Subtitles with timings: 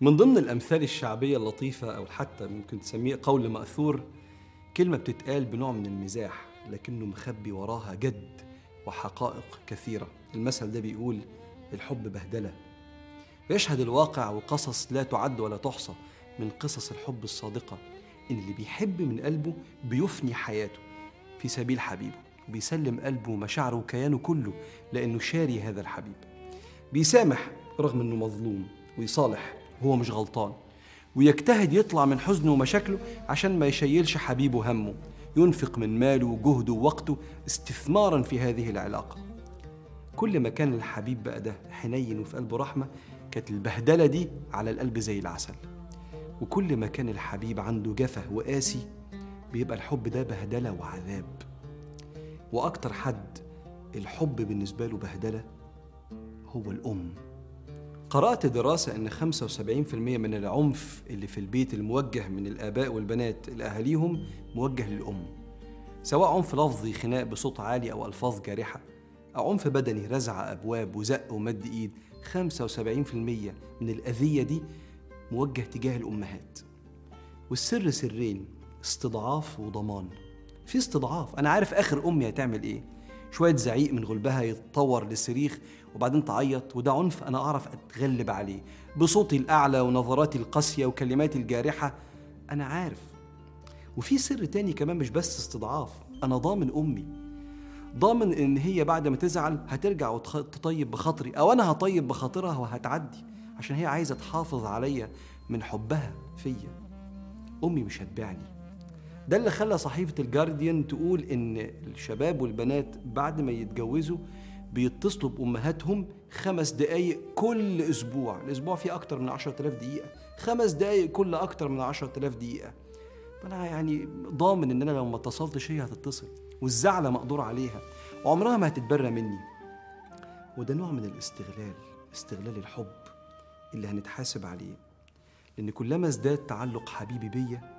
[0.00, 4.02] من ضمن الأمثال الشعبية اللطيفة أو حتى ممكن تسميه قول مأثور
[4.76, 8.40] كلمة بتتقال بنوع من المزاح لكنه مخبي وراها جد
[8.86, 10.06] وحقائق كثيرة.
[10.34, 11.18] المثل ده بيقول
[11.72, 12.54] الحب بهدلة.
[13.50, 15.92] يشهد الواقع وقصص لا تعد ولا تحصى
[16.38, 17.78] من قصص الحب الصادقة.
[18.30, 19.52] إن اللي بيحب من قلبه
[19.84, 20.78] بيفني حياته
[21.38, 22.18] في سبيل حبيبه.
[22.48, 24.52] بيسلم قلبه ومشاعره وكيانه كله
[24.92, 26.16] لأنه شاري هذا الحبيب.
[26.92, 30.52] بيسامح رغم إنه مظلوم ويصالح وهو مش غلطان.
[31.16, 34.94] ويجتهد يطلع من حزنه ومشاكله عشان ما يشيلش حبيبه همه
[35.36, 39.16] ينفق من ماله وجهده ووقته استثمارا في هذه العلاقة.
[40.16, 42.86] كل ما كان الحبيب بقى ده حنين وفي قلبه رحمة
[43.30, 45.54] كانت البهدلة دي على القلب زي العسل.
[46.40, 48.86] وكل ما كان الحبيب عنده جفة وقاسي
[49.52, 51.24] بيبقى الحب ده بهدلة وعذاب.
[52.52, 53.38] وأكتر حد
[53.94, 55.44] الحب بالنسبة له بهدلة
[56.48, 57.10] هو الأم.
[58.10, 64.88] قرأت دراسة إن 75% من العنف اللي في البيت الموجه من الآباء والبنات لأهاليهم موجه
[64.88, 65.26] للأم.
[66.02, 68.80] سواء عنف لفظي خناق بصوت عالي أو ألفاظ جارحة.
[69.36, 71.90] أو عنف بدني رزع أبواب وزق ومد إيد.
[72.32, 74.62] 75% من الأذية دي
[75.32, 76.58] موجه تجاه الأمهات.
[77.50, 78.46] والسر سرين
[78.84, 80.08] استضعاف وضمان.
[80.66, 81.34] في استضعاف.
[81.34, 82.84] أنا عارف آخر أمي هتعمل إيه؟
[83.30, 85.58] شوية زعيق من غلبها يتطور لصريخ
[85.94, 88.62] وبعدين تعيط وده عنف أنا أعرف أتغلب عليه.
[88.96, 91.94] بصوتي الأعلى ونظراتي القاسية وكلماتي الجارحة
[92.50, 93.00] أنا عارف.
[93.96, 95.90] وفي سر تاني كمان مش بس استضعاف
[96.24, 97.06] أنا ضامن أمي.
[97.98, 103.24] ضامن إن هي بعد ما تزعل هترجع وتطيب بخاطري أو أنا هطيب بخاطرها وهتعدي
[103.58, 105.08] عشان هي عايزة تحافظ عليا
[105.48, 106.88] من حبها فيا.
[107.64, 108.57] أمي مش هتبيعني.
[109.28, 111.56] ده اللي خلى صحيفة الجارديان تقول إن
[111.86, 114.18] الشباب والبنات بعد ما يتجوزوا
[114.72, 118.40] بيتصلوا بأمهاتهم خمس دقايق كل أسبوع.
[118.40, 120.10] الأسبوع فيه أكتر من عشرة آلاف دقيقة.
[120.38, 122.72] خمس دقايق كل أكتر من عشرة آلاف دقيقة.
[123.42, 126.26] فأنا يعني ضامن إن أنا لو ما اتصلتش هي هتتصل
[126.62, 127.80] والزعلة مقدور عليها.
[128.24, 129.38] وعمرها ما هتتبرى مني.
[130.58, 131.74] وده نوع من الاستغلال
[132.14, 132.92] استغلال الحب
[133.74, 134.76] اللي هنتحاسب عليه.
[135.58, 137.77] لأن كلما ازداد تعلق حبيبي بيا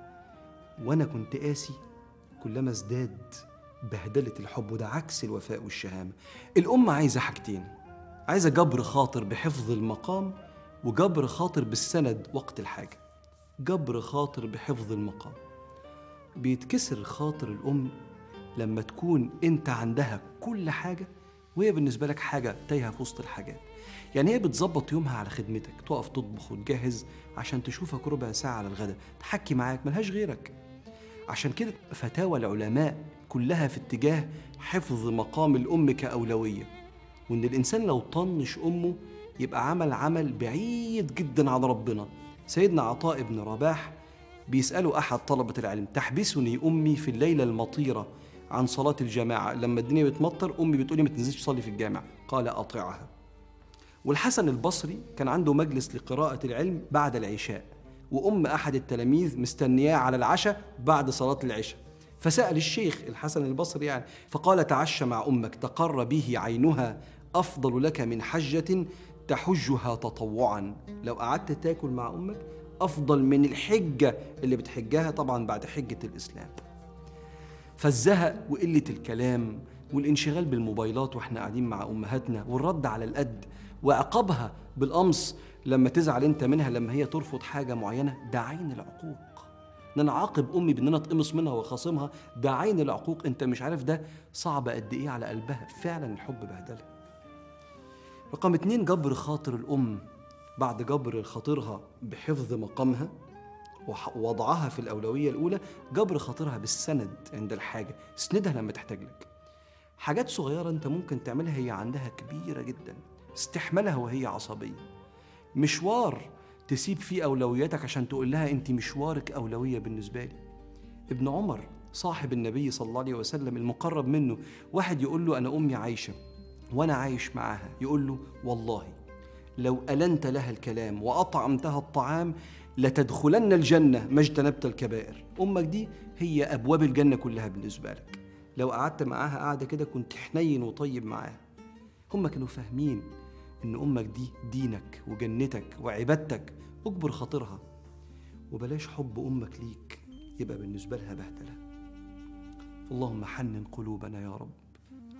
[0.84, 1.72] وأنا كنت قاسي
[2.42, 3.34] كلما ازداد
[3.92, 6.12] بهدلة الحب وده عكس الوفاء والشهامة.
[6.56, 7.64] الأم عايزة حاجتين
[8.28, 10.32] عايزة جبر خاطر بحفظ المقام
[10.84, 12.98] وجبر خاطر بالسند وقت الحاجة.
[13.60, 15.32] جبر خاطر بحفظ المقام.
[16.36, 17.88] بيتكسر خاطر الأم
[18.56, 21.08] لما تكون أنت عندها كل حاجة
[21.56, 23.60] وهي بالنسبة لك حاجة تايهة في وسط الحاجات.
[24.14, 28.96] يعني هي بتظبط يومها على خدمتك تقف تطبخ وتجهز عشان تشوفك ربع ساعة على الغداء
[29.20, 30.59] تحكي معاك ملهاش غيرك.
[31.30, 32.96] عشان كده فتاوى العلماء
[33.28, 36.66] كلها في اتجاه حفظ مقام الأم كأولوية
[37.30, 38.94] وإن الإنسان لو طنش أمه
[39.40, 42.08] يبقى عمل عمل بعيد جدا عن ربنا.
[42.46, 43.92] سيدنا عطاء بن رباح
[44.48, 48.06] بيسأله أحد طلبة العلم تحبسني أمي في الليلة المطيرة
[48.50, 52.02] عن صلاة الجماعة؟ لما الدنيا بتمطر أمي بتقولي ما تنزلش تصلي في الجامع.
[52.28, 53.08] قال أطيعها.
[54.04, 57.64] والحسن البصري كان عنده مجلس لقراءة العلم بعد العشاء.
[58.10, 61.78] وأم أحد التلاميذ مستنياه على العشاء بعد صلاة العشاء.
[62.20, 67.00] فسأل الشيخ الحسن البصري يعني فقال تعشى مع أمك تقر به عينها
[67.34, 68.84] أفضل لك من حجة
[69.28, 70.74] تحجها تطوعا.
[71.04, 72.36] لو قعدت تاكل مع أمك
[72.80, 76.48] أفضل من الحجة اللي بتحجها طبعا بعد حجة الإسلام.
[77.76, 79.58] فالزهق وقلة الكلام
[79.92, 83.44] والانشغال بالموبايلات وإحنا قاعدين مع أمهاتنا والرد على القد
[83.82, 89.46] وعقابها بالقمص لما تزعل انت منها لما هي ترفض حاجة معينة ده عين العقوق.
[89.96, 93.26] إن أنا عاقب أمي بإن أنا أتقمص منها وأخاصمها ده عين العقوق.
[93.26, 95.68] أنت مش عارف ده صعب قد إيه على قلبها.
[95.82, 96.84] فعلا الحب بهدلة.
[98.34, 99.98] رقم اتنين جبر خاطر الأم.
[100.58, 103.08] بعد جبر خاطرها بحفظ مقامها
[104.16, 105.60] ووضعها في الأولوية الأولى
[105.92, 107.96] جبر خاطرها بالسند عند الحاجة.
[108.18, 109.26] اسندها لما تحتاج لك.
[109.98, 112.94] حاجات صغيرة أنت ممكن تعملها هي عندها كبيرة جدا.
[113.34, 114.99] استحملها وهي عصبية.
[115.56, 116.30] مشوار
[116.68, 120.36] تسيب فيه أولوياتك عشان تقول لها أنت مشوارك أولوية بالنسبة لي.
[121.10, 121.60] ابن عمر
[121.92, 124.38] صاحب النبي صلى الله عليه وسلم المقرب منه
[124.72, 126.12] واحد يقول له أنا أمي عايشة
[126.74, 128.86] وأنا عايش معاها يقول له والله
[129.58, 132.34] لو ألنت لها الكلام وأطعمتها الطعام
[132.78, 135.24] لتدخلن الجنة ما اجتنبت الكبائر.
[135.40, 135.88] أمك دي
[136.18, 138.18] هي أبواب الجنة كلها بالنسبة لك.
[138.56, 141.40] لو قعدت معاها قاعدة كده كنت حنين وطيب معاها.
[142.14, 143.02] هم كانوا فاهمين
[143.64, 146.52] إن أمك دي دينك وجنتك وعبادتك
[146.86, 147.58] أجبر خاطرها.
[148.52, 149.98] وبلاش حب أمك ليك
[150.40, 151.54] يبقى بالنسبة لها بهدلة.
[152.90, 154.50] اللهم حنن قلوبنا يا رب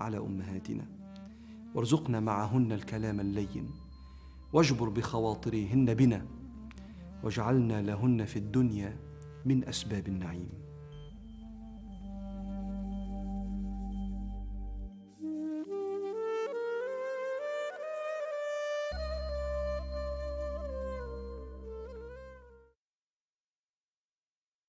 [0.00, 0.84] على أمهاتنا.
[1.74, 3.70] وارزقنا معهن الكلام اللين.
[4.52, 6.26] واجبر بخواطرهن بنا.
[7.24, 8.96] وجعلنا لهن في الدنيا
[9.44, 10.48] من أسباب النعيم.